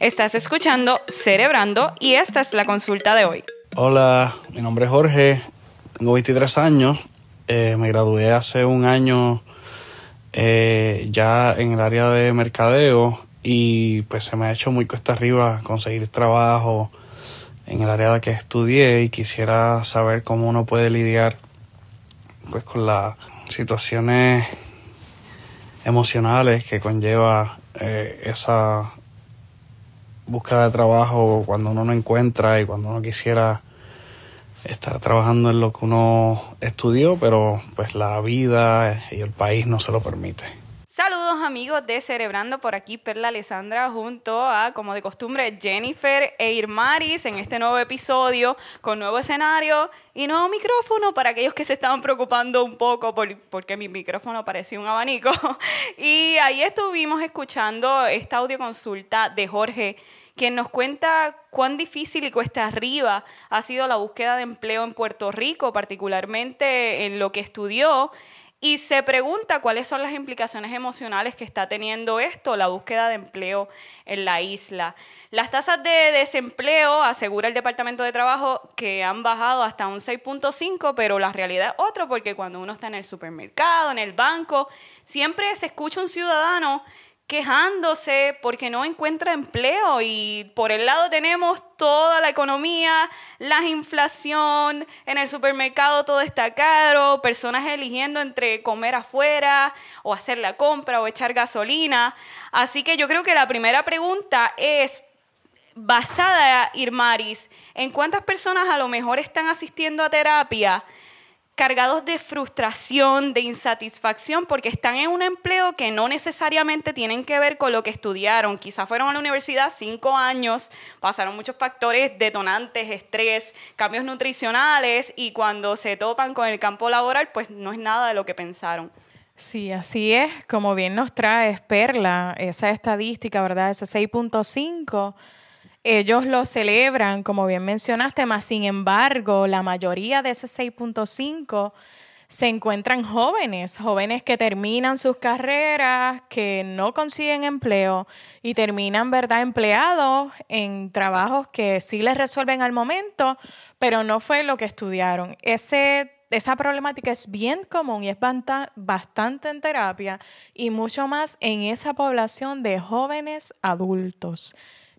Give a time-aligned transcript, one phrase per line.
[0.00, 3.44] Estás escuchando Cerebrando y esta es la consulta de hoy.
[3.76, 5.42] Hola, mi nombre es Jorge,
[5.98, 6.98] tengo 23 años,
[7.48, 9.42] eh, me gradué hace un año
[10.32, 15.12] eh, ya en el área de mercadeo y pues se me ha hecho muy cuesta
[15.12, 16.90] arriba conseguir trabajo
[17.66, 21.36] en el área de que estudié y quisiera saber cómo uno puede lidiar
[22.50, 23.16] pues con las
[23.50, 24.46] situaciones
[25.84, 28.92] emocionales que conlleva eh, esa
[30.30, 33.62] búsqueda de trabajo cuando uno no encuentra y cuando uno quisiera
[34.64, 39.80] estar trabajando en lo que uno estudió, pero pues la vida y el país no
[39.80, 40.44] se lo permite.
[40.86, 46.52] Saludos amigos de Cerebrando, por aquí Perla Alessandra junto a, como de costumbre, Jennifer e
[46.52, 51.74] Irmaris en este nuevo episodio con nuevo escenario y nuevo micrófono para aquellos que se
[51.74, 55.30] estaban preocupando un poco por, porque mi micrófono parecía un abanico.
[55.96, 59.96] Y ahí estuvimos escuchando esta audioconsulta de Jorge
[60.36, 64.94] quien nos cuenta cuán difícil y cuesta arriba ha sido la búsqueda de empleo en
[64.94, 68.10] Puerto Rico, particularmente en lo que estudió,
[68.62, 73.14] y se pregunta cuáles son las implicaciones emocionales que está teniendo esto, la búsqueda de
[73.14, 73.70] empleo
[74.04, 74.94] en la isla.
[75.30, 80.92] Las tasas de desempleo, asegura el Departamento de Trabajo, que han bajado hasta un 6.5,
[80.94, 84.68] pero la realidad es otra, porque cuando uno está en el supermercado, en el banco,
[85.04, 86.84] siempre se escucha un ciudadano
[87.30, 94.84] quejándose porque no encuentra empleo y por el lado tenemos toda la economía, la inflación,
[95.06, 101.00] en el supermercado todo está caro, personas eligiendo entre comer afuera o hacer la compra
[101.00, 102.16] o echar gasolina.
[102.50, 105.04] Así que yo creo que la primera pregunta es
[105.76, 110.82] basada, Irmaris, en cuántas personas a lo mejor están asistiendo a terapia
[111.60, 117.38] cargados de frustración, de insatisfacción, porque están en un empleo que no necesariamente tienen que
[117.38, 118.56] ver con lo que estudiaron.
[118.56, 125.32] Quizás fueron a la universidad cinco años, pasaron muchos factores detonantes, estrés, cambios nutricionales, y
[125.32, 128.90] cuando se topan con el campo laboral, pues no es nada de lo que pensaron.
[129.36, 130.32] Sí, así es.
[130.46, 133.68] Como bien nos trae Perla, esa estadística, ¿verdad?
[133.68, 135.14] Ese 6.5
[135.82, 141.72] ellos lo celebran, como bien mencionaste, más sin embargo, la mayoría de ese 6.5
[142.28, 148.06] se encuentran jóvenes, jóvenes que terminan sus carreras, que no consiguen empleo
[148.40, 153.36] y terminan, ¿verdad?, empleados en trabajos que sí les resuelven al momento,
[153.80, 155.36] pero no fue lo que estudiaron.
[155.42, 158.18] Ese, esa problemática es bien común y es
[158.76, 160.20] bastante en terapia
[160.54, 164.54] y mucho más en esa población de jóvenes adultos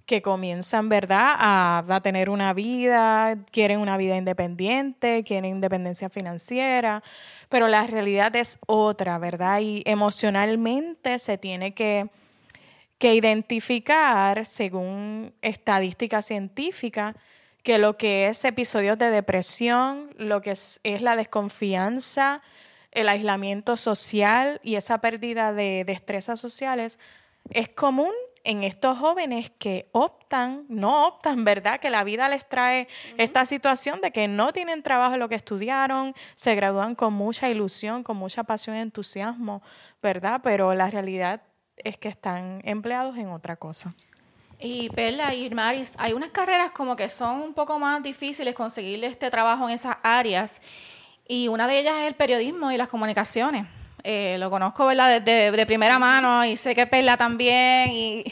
[0.05, 7.03] que comienzan, ¿verdad?, a, tener una vida, quieren una vida independiente, quieren independencia financiera,
[7.49, 9.59] pero la realidad es otra, ¿verdad?
[9.61, 12.09] Y emocionalmente se tiene que,
[12.97, 17.15] que identificar, según estadística científica,
[17.63, 22.41] que lo que es episodios de depresión, lo que es, es la desconfianza,
[22.91, 26.99] el aislamiento social y esa pérdida de destrezas sociales
[27.49, 28.11] es común
[28.43, 31.79] en estos jóvenes que optan, no optan, ¿verdad?
[31.79, 32.87] Que la vida les trae
[33.17, 37.49] esta situación de que no tienen trabajo en lo que estudiaron, se gradúan con mucha
[37.49, 39.61] ilusión, con mucha pasión y entusiasmo,
[40.01, 40.41] ¿verdad?
[40.43, 41.41] Pero la realidad
[41.77, 43.89] es que están empleados en otra cosa.
[44.59, 49.03] Y Perla y Maris, hay unas carreras como que son un poco más difíciles conseguir
[49.03, 50.61] este trabajo en esas áreas
[51.27, 53.65] y una de ellas es el periodismo y las comunicaciones.
[54.03, 55.21] Eh, lo conozco ¿verdad?
[55.21, 58.23] De, de, primera mano y sé que Perla también y,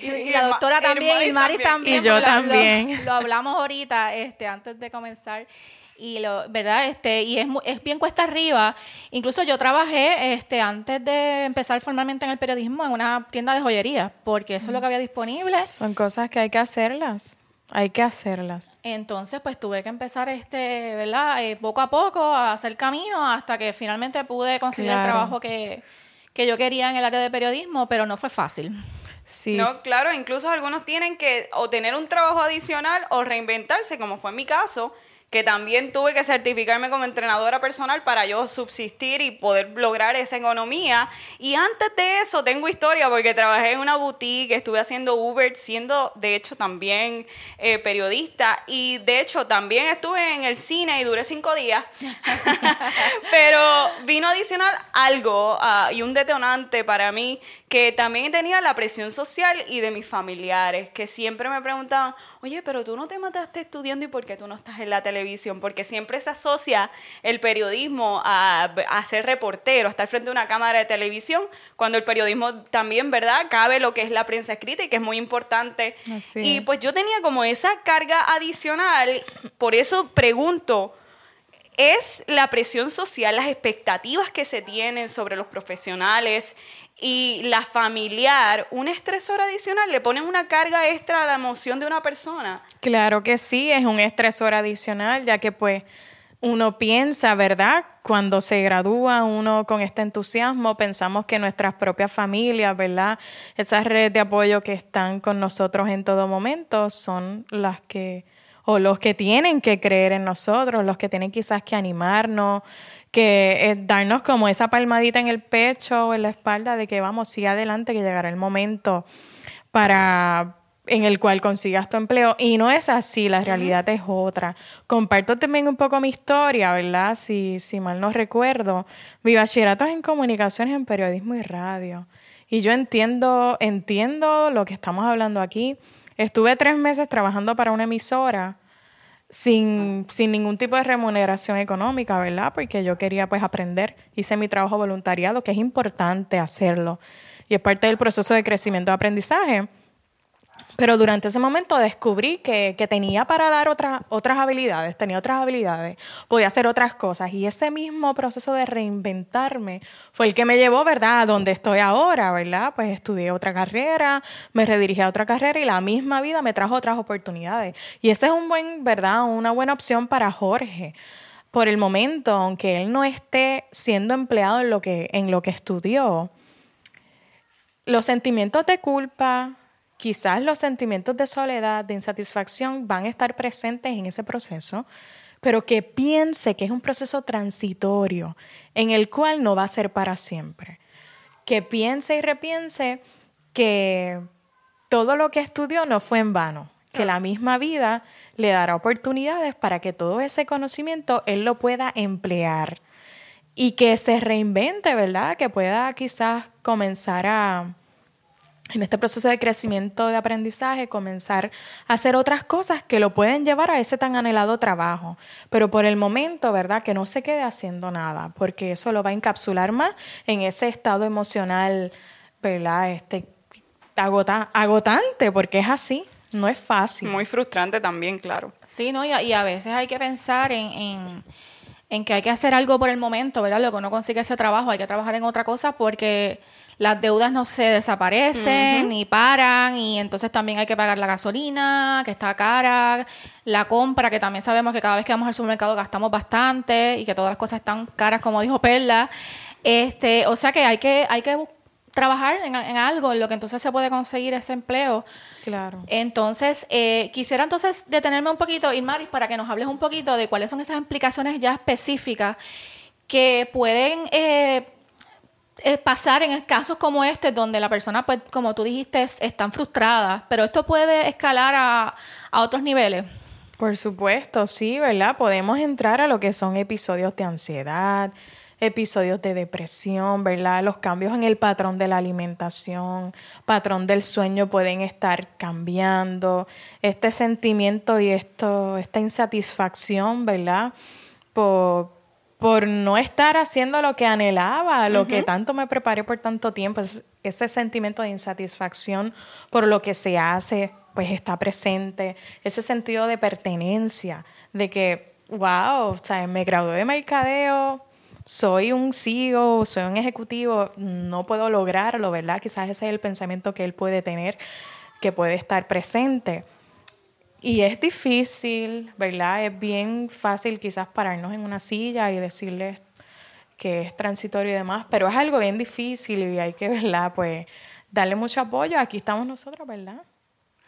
[0.32, 2.02] la doctora también y Mari también.
[2.02, 3.00] Y yo también.
[3.04, 5.46] Lo, hablamos ahorita este, antes de comenzar
[5.96, 8.76] y lo, verdad este y es, es bien cuesta arriba
[9.10, 13.60] incluso yo trabajé este antes de empezar formalmente en el periodismo en una tienda de
[13.60, 17.36] joyería porque eso es lo que había disponible son cosas que hay que hacerlas
[17.70, 18.78] hay que hacerlas.
[18.82, 21.42] Entonces, pues tuve que empezar, este, ¿verdad?
[21.44, 25.82] Eh, poco a poco a hacer camino hasta que finalmente pude conseguir el trabajo que,
[26.32, 28.72] que yo quería en el área de periodismo, pero no fue fácil.
[29.24, 29.56] Sí.
[29.56, 34.32] No, claro, incluso algunos tienen que o tener un trabajo adicional o reinventarse, como fue
[34.32, 34.94] mi caso,
[35.30, 40.36] que también tuve que certificarme como entrenadora personal para yo subsistir y poder lograr esa
[40.38, 41.10] economía.
[41.38, 46.12] Y antes de eso tengo historia porque trabajé en una boutique, estuve haciendo Uber, siendo
[46.14, 47.26] de hecho también
[47.58, 51.84] eh, periodista y de hecho también estuve en el cine y duré cinco días.
[53.30, 59.12] Pero vino adicional algo ah, y un detonante para mí que también tenía la presión
[59.12, 63.60] social y de mis familiares que siempre me preguntaban, oye, pero tú no te mataste
[63.60, 66.90] estudiando y por qué tú no estás en la televisión porque siempre se asocia
[67.22, 71.42] el periodismo a, a ser reportero, a estar frente a una cámara de televisión,
[71.76, 73.46] cuando el periodismo también, ¿verdad?
[73.50, 75.96] Cabe lo que es la prensa escrita y que es muy importante.
[76.12, 76.62] Así y es.
[76.62, 79.24] pues yo tenía como esa carga adicional,
[79.58, 80.96] por eso pregunto,
[81.76, 86.56] ¿es la presión social, las expectativas que se tienen sobre los profesionales
[87.00, 89.90] y la familiar un estresor adicional?
[89.90, 92.62] ¿Le ponen una carga extra a la emoción de una persona?
[92.80, 95.84] Claro que sí, es un estresor adicional, ya que pues
[96.40, 97.84] uno piensa, ¿verdad?
[98.02, 103.18] Cuando se gradúa uno con este entusiasmo, pensamos que nuestras propias familias, ¿verdad?
[103.56, 108.24] Esas redes de apoyo que están con nosotros en todo momento son las que,
[108.64, 112.62] o los que tienen que creer en nosotros, los que tienen quizás que animarnos,
[113.10, 117.00] que eh, darnos como esa palmadita en el pecho o en la espalda de que
[117.00, 119.04] vamos, sí adelante, que llegará el momento
[119.70, 120.56] para
[120.88, 124.56] en el cual consigas tu empleo y no es así, la realidad es otra.
[124.86, 127.14] Comparto también un poco mi historia, ¿verdad?
[127.14, 128.86] Si, si mal no recuerdo,
[129.22, 132.06] mi bachillerato es en comunicaciones, en periodismo y radio.
[132.48, 135.76] Y yo entiendo, entiendo lo que estamos hablando aquí.
[136.16, 138.56] Estuve tres meses trabajando para una emisora
[139.30, 142.52] sin, sin ningún tipo de remuneración económica, ¿verdad?
[142.54, 146.98] Porque yo quería pues aprender, hice mi trabajo voluntariado, que es importante hacerlo.
[147.48, 149.68] Y es parte del proceso de crecimiento de aprendizaje.
[150.78, 155.96] Pero durante ese momento descubrí que, que tenía para dar otras habilidades, tenía otras habilidades,
[156.28, 157.32] podía hacer otras cosas.
[157.32, 159.82] Y ese mismo proceso de reinventarme
[160.12, 162.74] fue el que me llevó, ¿verdad?, a donde estoy ahora, ¿verdad?
[162.76, 164.22] Pues estudié otra carrera,
[164.52, 167.74] me redirigí a otra carrera y la misma vida me trajo otras oportunidades.
[168.00, 170.94] Y esa es un buen, ¿verdad?, una buena opción para Jorge.
[171.50, 175.50] Por el momento, aunque él no esté siendo empleado en lo que, en lo que
[175.50, 176.30] estudió,
[177.84, 179.57] los sentimientos de culpa,
[179.98, 184.86] quizás los sentimientos de soledad, de insatisfacción van a estar presentes en ese proceso,
[185.40, 188.36] pero que piense que es un proceso transitorio
[188.74, 190.78] en el cual no va a ser para siempre.
[191.44, 193.02] Que piense y repiense
[193.52, 194.20] que
[194.88, 198.04] todo lo que estudió no fue en vano, que la misma vida
[198.36, 202.80] le dará oportunidades para que todo ese conocimiento él lo pueda emplear
[203.56, 205.36] y que se reinvente, ¿verdad?
[205.36, 207.74] Que pueda quizás comenzar a,
[208.74, 211.50] en este proceso de crecimiento de aprendizaje, comenzar
[211.86, 215.16] a hacer otras cosas que lo pueden llevar a ese tan anhelado trabajo.
[215.50, 216.82] Pero por el momento, ¿verdad?
[216.82, 219.92] Que no se quede haciendo nada, porque eso lo va a encapsular más
[220.26, 221.92] en ese estado emocional,
[222.42, 222.90] ¿verdad?
[222.92, 223.26] Este,
[223.96, 227.08] agota- agotante, porque es así, no es fácil.
[227.08, 228.52] Muy frustrante también, claro.
[228.66, 229.02] Sí, ¿no?
[229.04, 231.24] Y a, y a veces hay que pensar en, en,
[231.90, 233.60] en que hay que hacer algo por el momento, ¿verdad?
[233.60, 236.40] Lo que uno consigue ese trabajo, hay que trabajar en otra cosa porque
[236.76, 242.02] las deudas no se desaparecen ni paran y entonces también hay que pagar la gasolina,
[242.04, 243.06] que está cara,
[243.44, 247.04] la compra, que también sabemos que cada vez que vamos al supermercado gastamos bastante y
[247.04, 249.10] que todas las cosas están caras, como dijo Perla.
[249.64, 251.36] Este, o sea que hay que, hay que
[251.98, 255.04] trabajar en, en algo en lo que entonces se puede conseguir ese empleo.
[255.42, 255.82] Claro.
[255.88, 260.28] Entonces, eh, quisiera entonces detenerme un poquito, Irmaris, para que nos hables un poquito de
[260.28, 262.36] cuáles son esas implicaciones ya específicas
[263.08, 264.64] que pueden eh,
[265.64, 269.50] eh, pasar en casos como este, donde la persona, pues, como tú dijiste, es- están
[269.50, 271.94] frustradas, pero esto puede escalar a,
[272.30, 273.04] a otros niveles.
[273.56, 275.16] Por supuesto, sí, ¿verdad?
[275.16, 278.12] Podemos entrar a lo que son episodios de ansiedad,
[278.60, 280.62] episodios de depresión, ¿verdad?
[280.64, 283.12] Los cambios en el patrón de la alimentación,
[283.44, 286.48] patrón del sueño pueden estar cambiando.
[286.82, 290.72] Este sentimiento y esto, esta insatisfacción, ¿verdad?
[291.32, 291.92] Por,
[292.38, 296.80] por no estar haciendo lo que anhelaba, lo que tanto me preparé por tanto tiempo,
[296.80, 299.12] es- ese sentimiento de insatisfacción
[299.50, 305.88] por lo que se hace, pues está presente, ese sentido de pertenencia, de que, wow,
[305.90, 307.84] o sea, me gradué de mercadeo,
[308.28, 312.40] soy un CEO, soy un ejecutivo, no puedo lograrlo, ¿verdad?
[312.42, 314.36] Quizás ese es el pensamiento que él puede tener,
[315.00, 316.44] que puede estar presente.
[317.40, 319.46] Y es difícil, ¿verdad?
[319.46, 322.82] Es bien fácil quizás pararnos en una silla y decirles
[323.56, 327.14] que es transitorio y demás, pero es algo bien difícil y hay que, ¿verdad?
[327.14, 327.46] Pues
[327.90, 328.78] darle mucho apoyo.
[328.78, 330.02] Aquí estamos nosotros, ¿verdad?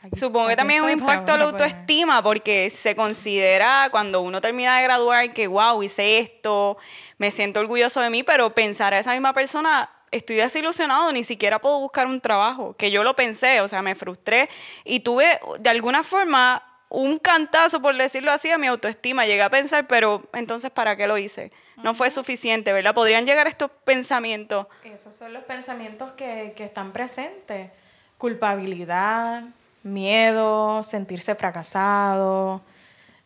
[0.02, 4.22] Aquí- Supongo que también es un impacto a la para- autoestima porque se considera cuando
[4.22, 6.78] uno termina de graduar que, wow, hice esto,
[7.18, 11.58] me siento orgulloso de mí, pero pensar a esa misma persona, estoy desilusionado, ni siquiera
[11.60, 14.48] puedo buscar un trabajo, que yo lo pensé, o sea, me frustré
[14.84, 19.24] y tuve de alguna forma un cantazo, por decirlo así, a mi autoestima.
[19.24, 21.52] Llegué a pensar, pero entonces, ¿para qué lo hice?
[21.76, 22.94] No fue suficiente, ¿verdad?
[22.94, 24.66] Podrían llegar estos pensamientos.
[24.82, 27.70] Esos son los pensamientos que, que están presentes.
[28.18, 29.44] Culpabilidad,
[29.82, 32.62] miedo, sentirse fracasado,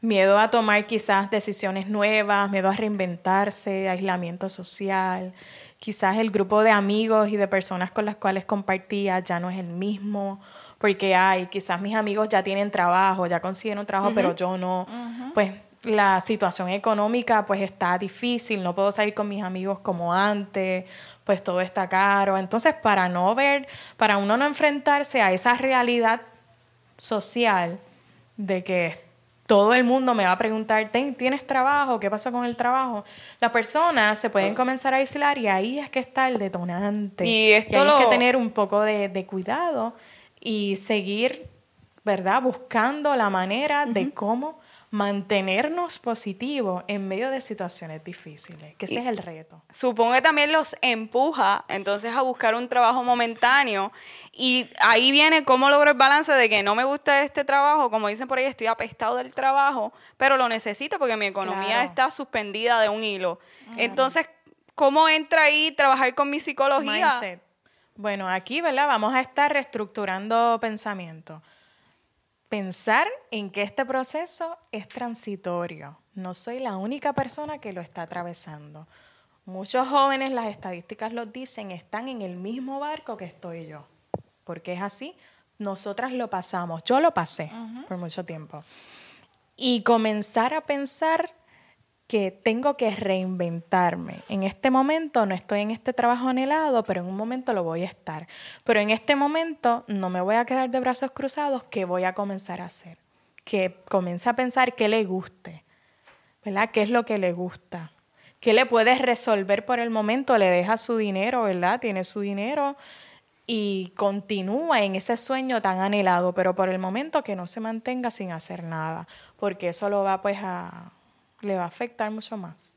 [0.01, 5.33] miedo a tomar quizás decisiones nuevas, miedo a reinventarse, aislamiento social.
[5.79, 9.59] Quizás el grupo de amigos y de personas con las cuales compartía ya no es
[9.59, 10.41] el mismo,
[10.79, 14.87] porque hay, quizás mis amigos ya tienen trabajo, ya consiguieron trabajo, pero yo no.
[15.35, 20.87] Pues la situación económica pues está difícil, no puedo salir con mis amigos como antes,
[21.25, 22.39] pues todo está caro.
[22.39, 26.23] Entonces, para no ver, para uno no enfrentarse a esa realidad
[26.97, 27.79] social
[28.37, 29.05] de que
[29.47, 32.01] todo el mundo me va a preguntar, ¿tienes trabajo?
[32.01, 33.05] ¿Qué pasó con el trabajo?
[33.41, 37.27] Las personas se pueden comenzar a aislar y ahí es que está el detonante.
[37.27, 39.95] Y esto hay que tener un poco de, de, cuidado
[40.41, 41.47] y seguir,
[42.05, 42.41] ¿verdad?
[42.41, 44.61] Buscando la manera de cómo
[44.95, 49.61] mantenernos positivos en medio de situaciones difíciles, que ese es el reto.
[49.73, 53.91] Supongo que también los empuja entonces a buscar un trabajo momentáneo
[54.31, 58.07] y ahí viene cómo logro el balance de que no me gusta este trabajo, como
[58.07, 62.81] dicen por ahí, estoy apestado del trabajo, pero lo necesito porque mi economía está suspendida
[62.81, 63.41] de un hilo.
[63.77, 64.31] Entonces,
[64.77, 67.41] ¿cómo entra ahí trabajar con mi psicología?
[67.97, 68.87] Bueno, aquí, ¿verdad?
[68.87, 71.43] Vamos a estar reestructurando pensamiento
[72.49, 75.99] pensar en que este proceso es transitorio.
[76.15, 78.87] No soy la única persona que lo está atravesando.
[79.45, 83.87] Muchos jóvenes, las estadísticas lo dicen, están en el mismo barco que estoy yo.
[84.45, 85.17] Porque es así,
[85.59, 86.83] nosotras lo pasamos.
[86.85, 87.51] Yo lo pasé
[87.89, 88.65] por mucho tiempo.
[89.57, 91.33] Y comenzar a pensar
[92.07, 94.21] que tengo que reinventarme.
[94.29, 97.83] En este momento no estoy en este trabajo anhelado, pero en un momento lo voy
[97.83, 98.29] a estar.
[98.65, 102.15] Pero en este momento no me voy a quedar de brazos cruzados, ¿qué voy a
[102.15, 102.99] comenzar a hacer?
[103.45, 105.65] Que comience a pensar qué le guste,
[106.45, 106.71] ¿verdad?
[106.71, 107.93] ¿Qué es lo que le gusta?
[108.41, 110.37] ¿Qué le puedes resolver por el momento?
[110.37, 111.81] Le deja su dinero, ¿verdad?
[111.81, 112.77] Tiene su dinero
[113.47, 118.11] y continúa en ese sueño tan anhelado, pero por el momento que no se mantenga
[118.11, 119.07] sin hacer nada,
[119.37, 120.93] porque eso lo va pues a
[121.45, 122.75] le va a afectar mucho más.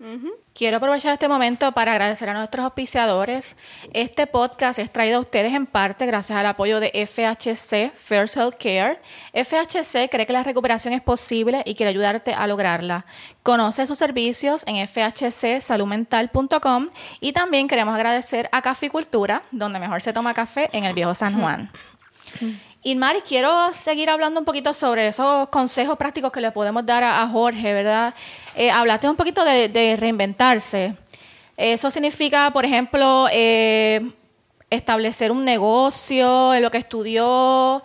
[0.53, 3.55] Quiero aprovechar este momento para agradecer a nuestros auspiciadores.
[3.93, 8.55] Este podcast es traído a ustedes en parte gracias al apoyo de FHC First Health
[8.57, 8.97] Care.
[9.33, 13.05] FHC cree que la recuperación es posible y quiere ayudarte a lograrla.
[13.43, 20.33] Conoce sus servicios en fhcsaludmental.com y también queremos agradecer a Caficultura, donde mejor se toma
[20.33, 21.71] café en el Viejo San Juan.
[22.95, 27.27] Mari, quiero seguir hablando un poquito sobre esos consejos prácticos que le podemos dar a,
[27.27, 28.13] Jorge, ¿verdad?
[28.55, 30.95] Eh, hablaste un poquito de, reinventarse.
[31.57, 34.11] Eso significa, por ejemplo, eh,
[34.69, 37.83] establecer un negocio, en lo que estudió.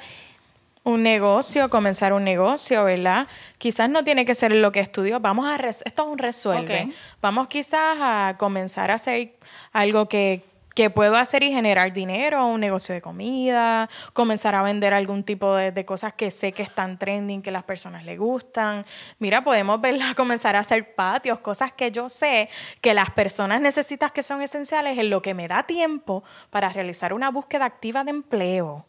[0.84, 3.26] Un negocio, comenzar un negocio, ¿verdad?
[3.58, 5.20] Quizás no tiene que ser lo que estudió.
[5.20, 6.92] Vamos a esto es un resuelve.
[7.20, 9.34] Vamos quizás a comenzar a hacer
[9.72, 10.44] algo que,
[10.74, 15.54] que puedo hacer y generar dinero, un negocio de comida, comenzar a vender algún tipo
[15.54, 18.84] de, cosas que sé que están trending, que las personas les gustan.
[19.18, 22.48] Mira, podemos verla comenzar a hacer patios, cosas que yo sé
[22.80, 27.12] que las personas necesitan que son esenciales en lo que me da tiempo para realizar
[27.12, 28.86] una búsqueda activa de empleo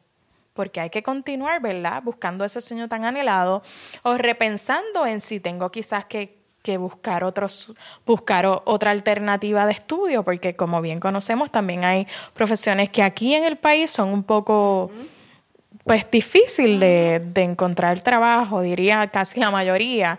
[0.53, 2.03] porque hay que continuar, ¿verdad?
[2.03, 3.63] Buscando ese sueño tan anhelado
[4.03, 7.71] o repensando en si tengo quizás que que buscar otros
[8.05, 13.43] buscar otra alternativa de estudio porque como bien conocemos también hay profesiones que aquí en
[13.43, 14.89] el país son un poco
[15.83, 20.17] pues difícil de, de encontrar trabajo diría casi la mayoría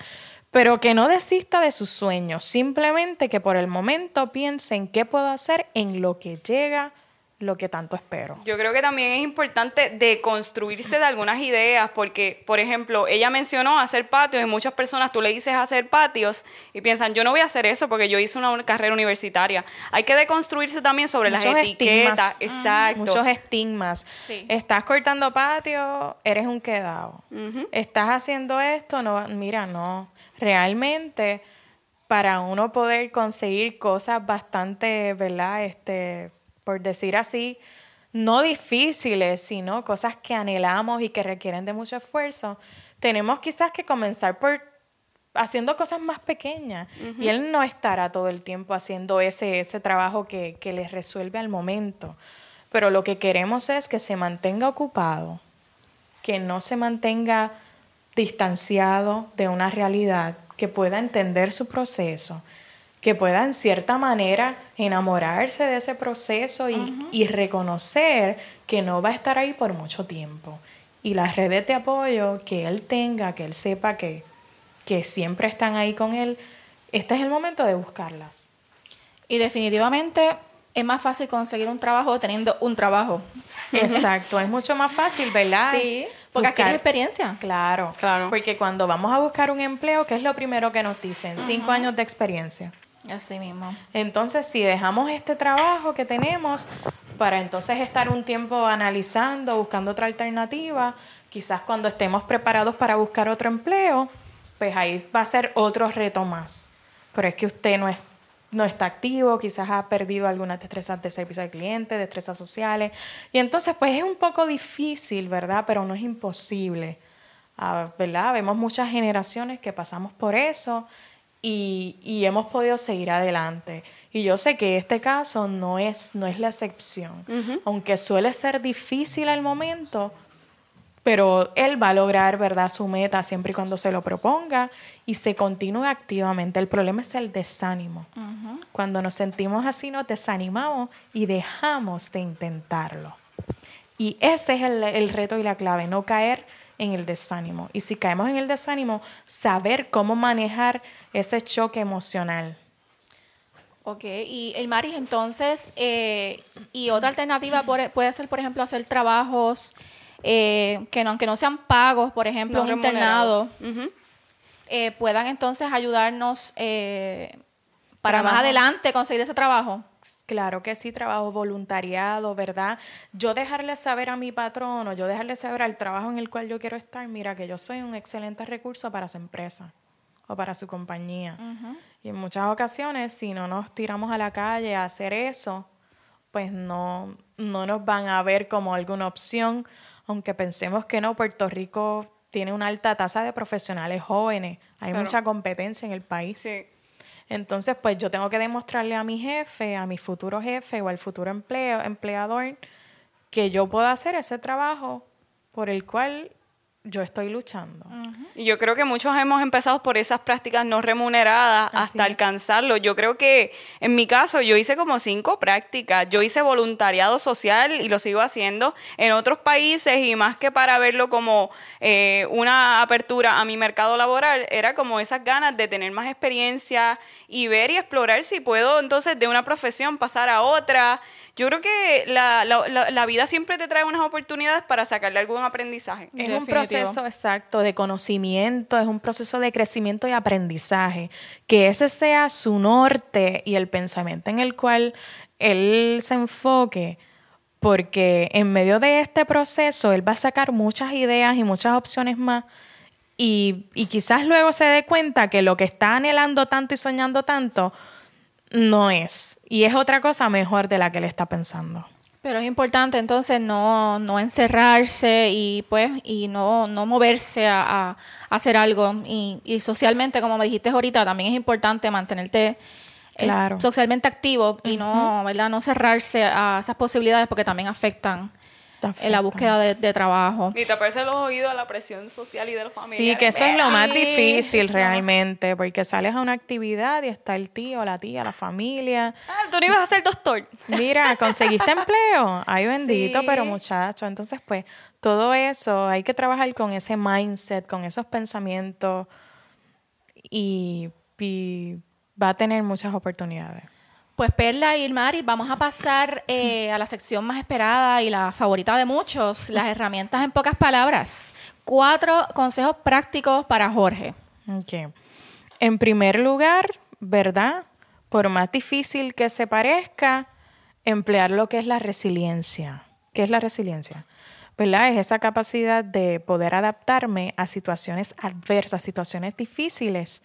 [0.55, 2.45] pero que no desista de sus sueños.
[2.45, 6.93] Simplemente que por el momento piense en qué puedo hacer en lo que llega
[7.39, 8.39] lo que tanto espero.
[8.45, 13.79] Yo creo que también es importante deconstruirse de algunas ideas, porque, por ejemplo, ella mencionó
[13.79, 17.41] hacer patios y muchas personas tú le dices hacer patios y piensan, yo no voy
[17.41, 19.65] a hacer eso porque yo hice una carrera universitaria.
[19.91, 22.41] Hay que deconstruirse también sobre las etiquetas.
[22.41, 23.01] Exacto.
[23.01, 24.07] Muchos estigmas.
[24.49, 27.25] Estás cortando patio, eres un quedado.
[27.73, 30.13] Estás haciendo esto, no, mira, no.
[30.39, 31.43] Realmente,
[32.07, 35.65] para uno poder conseguir cosas bastante, ¿verdad?
[35.65, 36.31] Este
[36.65, 37.59] por decir así,
[38.13, 42.59] no difíciles, sino cosas que anhelamos y que requieren de mucho esfuerzo,
[43.01, 44.61] tenemos quizás que comenzar por
[45.35, 46.89] haciendo cosas más pequeñas.
[47.19, 51.39] Y él no estará todo el tiempo haciendo ese, ese trabajo que, que les resuelve
[51.39, 52.17] al momento.
[52.71, 55.41] Pero lo que queremos es que se mantenga ocupado,
[56.23, 57.53] que no se mantenga
[58.15, 62.43] distanciado de una realidad, que pueda entender su proceso
[63.05, 69.13] que pueda en cierta manera enamorarse de ese proceso y, reconocer que no va a
[69.13, 70.59] estar ahí por mucho tiempo.
[71.03, 74.25] Y las redes de apoyo que él tenga, que él sepa que,
[74.87, 76.39] que siempre están ahí con él,
[76.93, 78.49] este es el momento de buscarlas.
[79.29, 80.37] Y definitivamente
[80.73, 83.21] es más fácil conseguir un trabajo teniendo un trabajo.
[83.71, 85.75] Exacto, es mucho más fácil, ¿verdad?
[85.79, 86.07] Sí.
[86.33, 87.37] Porque aquí buscar- hay experiencia.
[87.39, 88.31] Claro, Claro.
[88.31, 91.39] Porque cuando vamos a buscar un empleo, ¿qué es lo primero que nos dicen?
[91.39, 92.73] Cinco años de experiencia.
[93.11, 93.77] Así mismo.
[93.93, 96.67] Entonces, si dejamos este trabajo que tenemos
[97.19, 100.95] para entonces estar un tiempo analizando, buscando otra alternativa,
[101.29, 104.09] quizás cuando estemos preparados para buscar otro empleo,
[104.59, 106.71] pues ahí va a ser otro reto más.
[107.15, 107.99] Pero es que usted no, es,
[108.51, 112.91] no está activo, quizás ha perdido algunas destrezas de servicio al cliente, destrezas sociales.
[113.33, 115.65] Y entonces, pues es un poco difícil, ¿verdad?
[115.67, 116.99] Pero no es imposible.
[117.57, 118.33] Ah, ¿verdad?
[118.33, 120.89] Vemos muchas generaciones que pasamos por eso
[121.47, 123.85] y, y hemos podido seguir adelante.
[124.11, 127.13] Y yo sé que este caso no es, no es la excepción,
[127.67, 130.11] aunque suele ser difícil al momento,
[131.03, 134.71] pero él va a lograr, ¿verdad?, su meta siempre y cuando se lo proponga
[135.05, 136.61] y se continúe activamente.
[136.61, 138.07] El problema es el desánimo.
[138.73, 143.15] Cuando nos sentimos así, nos desanimamos y dejamos de intentarlo.
[143.99, 146.47] Y ese es el, el reto y la clave, no caer
[146.79, 147.69] en el desánimo.
[147.73, 152.57] Y si caemos en el desánimo, saber cómo manejar ese choque emocional.
[153.85, 158.85] Ok, y el Maris entonces, eh, y otra alternativa por- puede ser, por ejemplo, hacer
[158.87, 159.75] trabajos
[160.23, 163.49] eh, que no, aunque no sean pagos, por ejemplo, No un internado,
[164.69, 167.37] eh, puedan entonces ayudarnos eh,
[168.01, 169.85] para más adelante conseguir ese trabajo.
[170.27, 172.79] Claro que sí, trabajo voluntariado, ¿verdad?
[173.13, 176.49] Yo dejarle saber a mi patrón o yo dejarle saber al trabajo en el cual
[176.49, 179.73] yo quiero estar, mira que yo soy un excelente recurso para su empresa
[180.27, 181.39] o para su compañía.
[182.03, 185.67] Y en muchas ocasiones, si no nos tiramos a la calle a hacer eso,
[186.31, 189.67] pues no, no nos van a ver como alguna opción,
[190.07, 195.05] aunque pensemos que no, Puerto Rico tiene una alta tasa de profesionales jóvenes, hay Claro.
[195.05, 196.41] mucha competencia en el país.
[196.41, 196.67] Sí.
[197.29, 200.99] Entonces, pues yo tengo que demostrarle a mi jefe, a mi futuro jefe o al
[200.99, 202.57] futuro empleo, empleador
[203.31, 205.05] que yo puedo hacer ese trabajo
[205.53, 206.31] por el cual
[206.85, 207.87] yo estoy luchando.
[208.35, 212.11] Y yo creo que muchos hemos empezado por esas prácticas no remuneradas Así hasta es.
[212.11, 212.77] alcanzarlo.
[212.77, 216.07] Yo creo que en mi caso yo hice como cinco prácticas.
[216.11, 220.79] Yo hice voluntariado social y lo sigo haciendo en otros países y más que para
[220.79, 221.51] verlo como
[221.81, 227.01] eh, una apertura a mi mercado laboral, era como esas ganas de tener más experiencia
[227.29, 231.01] y ver y explorar si puedo entonces de una profesión pasar a otra.
[231.37, 235.19] Yo creo que la, la- la- la vida siempre te trae unas oportunidades para sacarle
[235.19, 236.09] algún aprendizaje.
[236.15, 241.11] Es un proceso exacto de conocimiento, es un proceso de crecimiento y aprendizaje.
[241.49, 244.95] Que ese sea su norte y el pensamiento en el cual
[245.41, 246.99] él se enfoque,
[247.61, 252.17] porque en medio de este proceso él va a sacar muchas ideas y muchas opciones
[252.19, 252.45] más.
[253.17, 257.23] Y, y quizás luego se dé cuenta que lo que está anhelando tanto y soñando
[257.23, 257.73] tanto
[258.55, 259.39] no es.
[259.49, 261.87] Y es otra cosa mejor de la que él está pensando.
[262.23, 267.97] Pero es importante entonces no, no encerrarse y pues y no, no moverse a,
[268.31, 268.95] hacer algo.
[269.05, 272.57] Y, y socialmente, como me dijiste ahorita, también es importante mantenerte
[273.17, 273.61] eh, Claro.
[273.61, 275.49] socialmente activo y no, ¿verdad?
[275.49, 278.33] no cerrarse a esas posibilidades porque también afectan
[279.01, 280.53] en la búsqueda de, de trabajo.
[280.55, 283.07] Ni taparse los oídos a la presión social y de los familiares.
[283.13, 287.35] Sí, que eso es lo más difícil realmente, porque sales a una actividad y está
[287.37, 289.15] el tío, la tía, la familia.
[289.29, 290.47] Ah, tú no ibas a ser doctor.
[290.69, 292.43] Mira, conseguiste empleo.
[292.47, 293.27] Ay, bendito, Sí.
[293.27, 294.07] pero muchacho.
[294.07, 294.65] Entonces, pues,
[295.01, 299.07] todo eso, hay que trabajar con ese mindset, con esos pensamientos
[300.31, 301.77] y, y
[302.21, 303.65] va a tener muchas oportunidades.
[304.17, 308.31] Pues Perla y Mari, vamos a pasar eh, a la sección más esperada y la
[308.31, 311.35] favorita de muchos, las herramientas en pocas palabras.
[311.65, 314.15] Cuatro consejos prácticos para Jorge.
[314.47, 314.93] Ok.
[315.59, 317.65] En primer lugar, ¿verdad?
[318.09, 320.29] Por más difícil que se parezca,
[320.85, 322.85] emplear lo que es la resiliencia.
[323.15, 324.07] ¿Qué es la resiliencia?
[324.57, 324.91] ¿Verdad?
[324.91, 330.23] Es esa capacidad de poder adaptarme a situaciones adversas, situaciones difíciles,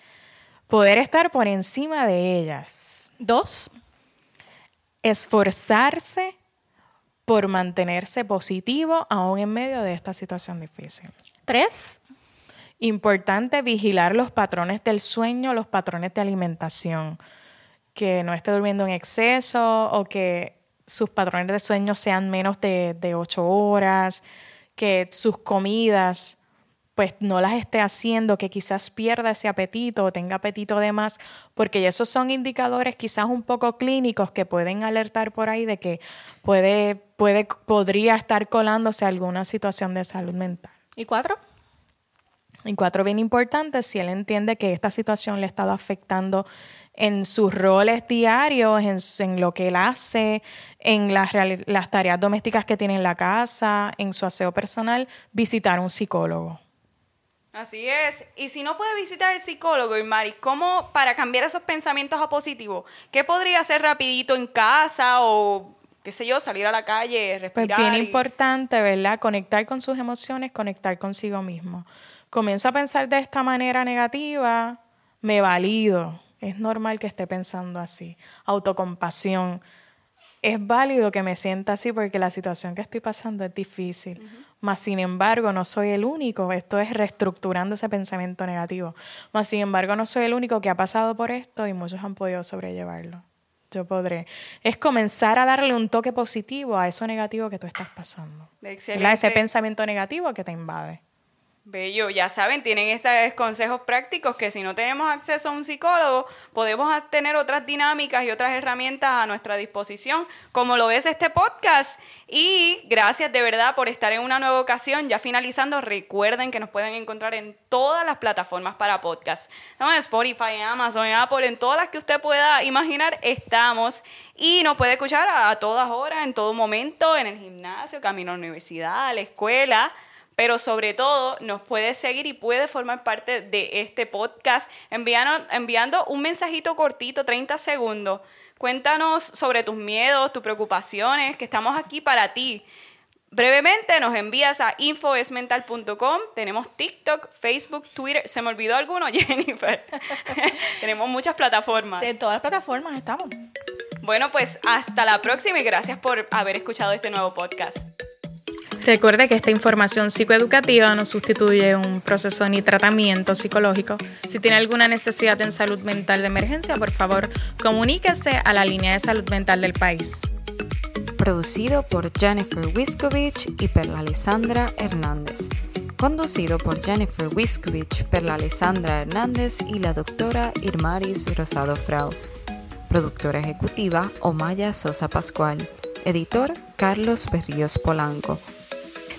[0.68, 3.70] poder estar por encima de ellas, Dos,
[5.04, 6.36] esforzarse
[7.26, 11.10] por mantenerse positivo aún en medio de esta situación difícil.
[11.46, 12.02] tres,
[12.82, 17.20] Importante vigilar los patrones del sueño, los patrones de alimentación.
[17.94, 20.58] Que no esté durmiendo en exceso o que
[20.88, 24.24] sus patrones de sueño sean menos de, de ocho horas,
[24.76, 26.39] que sus comidas
[27.00, 31.18] pues no las esté haciendo, que quizás pierda ese apetito o tenga apetito de más,
[31.54, 36.02] porque esos son indicadores quizás un poco clínicos que pueden alertar por ahí de que
[36.42, 40.74] puede, puede, podría estar colándose alguna situación de salud mental.
[40.98, 41.38] y cuatro.
[42.66, 46.46] Y cuatro, bien importante, si él entiende que esta situación le ha estado afectando
[46.96, 50.44] en sus roles diarios, en, en lo que él hace,
[50.80, 51.30] en las,
[51.66, 56.60] las tareas domésticas que tiene en la casa, en su aseo personal, visitar un psicólogo.
[57.52, 58.26] Así es.
[58.36, 62.86] Y si no puede visitar el psicólogo, Mari, ¿cómo para cambiar esos pensamientos a positivo?
[63.12, 67.42] ¿Qué podría hacer rapidito en casa o qué sé yo, salir a la calle, Pues
[67.42, 67.80] respirar?
[67.80, 69.20] bien y- importante, ¿verdad?
[69.20, 71.86] Conectar con sus emociones, conectar consigo mismo.
[72.30, 74.80] Comienzo a pensar de esta manera negativa,
[75.22, 76.20] me valido.
[76.40, 78.16] Es normal que esté pensando así.
[78.46, 79.62] Autocompasión.
[80.42, 84.22] Es válido que me sienta así porque la situación que estoy pasando es difícil.
[84.62, 86.52] Mas, sin embargo, no soy el único.
[86.52, 88.96] Esto es reestructurando ese pensamiento negativo.
[89.34, 92.16] Mas, sin embargo, no soy el único que ha pasado por esto y muchos han
[92.16, 93.24] podido sobrellevarlo.
[93.72, 94.28] Yo podré.
[94.64, 98.50] Es comenzar a darle un toque positivo a eso negativo que tú estás pasando.
[98.62, 98.74] ¿verdad?
[98.74, 99.32] Ese Excelente.
[99.32, 101.02] pensamiento negativo que te invade.
[101.72, 106.26] Bello, ya saben, tienen esos consejos prácticos que si no tenemos acceso a un psicólogo,
[106.52, 112.02] podemos tener otras dinámicas y otras herramientas a nuestra disposición, como lo es este podcast.
[112.28, 115.10] Y gracias de verdad por estar en una nueva ocasión.
[115.10, 119.52] Ya finalizando, recuerden que nos pueden encontrar en todas las plataformas para podcast.
[119.80, 124.04] En Spotify, Amazon, Apple, en todas las que usted pueda imaginar, estamos.
[124.36, 128.34] Y nos puede escuchar a todas horas, en todo momento, en el gimnasio, camino a
[128.34, 129.94] la universidad, a la escuela
[130.40, 136.06] pero sobre todo nos puedes seguir y puedes formar parte de este podcast enviando, enviando
[136.06, 138.22] un mensajito cortito, 30 segundos.
[138.58, 142.64] Cuéntanos sobre tus miedos, tus preocupaciones, que estamos aquí para ti.
[143.32, 146.22] Brevemente nos envías a infoesmental.com.
[146.36, 148.26] Tenemos TikTok, Facebook, Twitter.
[148.26, 149.86] ¿Se me olvidó alguno, Jennifer?
[150.80, 152.02] Tenemos muchas plataformas.
[152.02, 153.28] En todas las plataformas estamos.
[154.04, 157.78] Bueno, pues hasta la próxima y gracias por haber escuchado este nuevo podcast.
[158.86, 163.98] Recuerde que esta información psicoeducativa no sustituye un proceso ni tratamiento psicológico.
[164.28, 167.30] Si tiene alguna necesidad en salud mental de emergencia, por favor,
[167.62, 170.22] comuníquese a la línea de salud mental del país.
[171.18, 175.50] Producido por Jennifer Wiskovich y Perla Alessandra Hernández.
[175.98, 182.12] Conducido por Jennifer Wiskovich, Perla Alessandra Hernández y la doctora Irmaris Rosado Frau.
[182.88, 185.58] Productora ejecutiva Omaya Sosa Pascual.
[186.06, 188.40] Editor Carlos Berríos Polanco.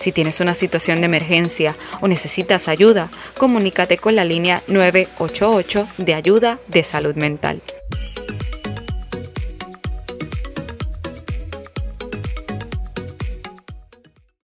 [0.01, 6.15] Si tienes una situación de emergencia o necesitas ayuda, comunícate con la línea 988 de
[6.15, 7.63] ayuda de salud mental.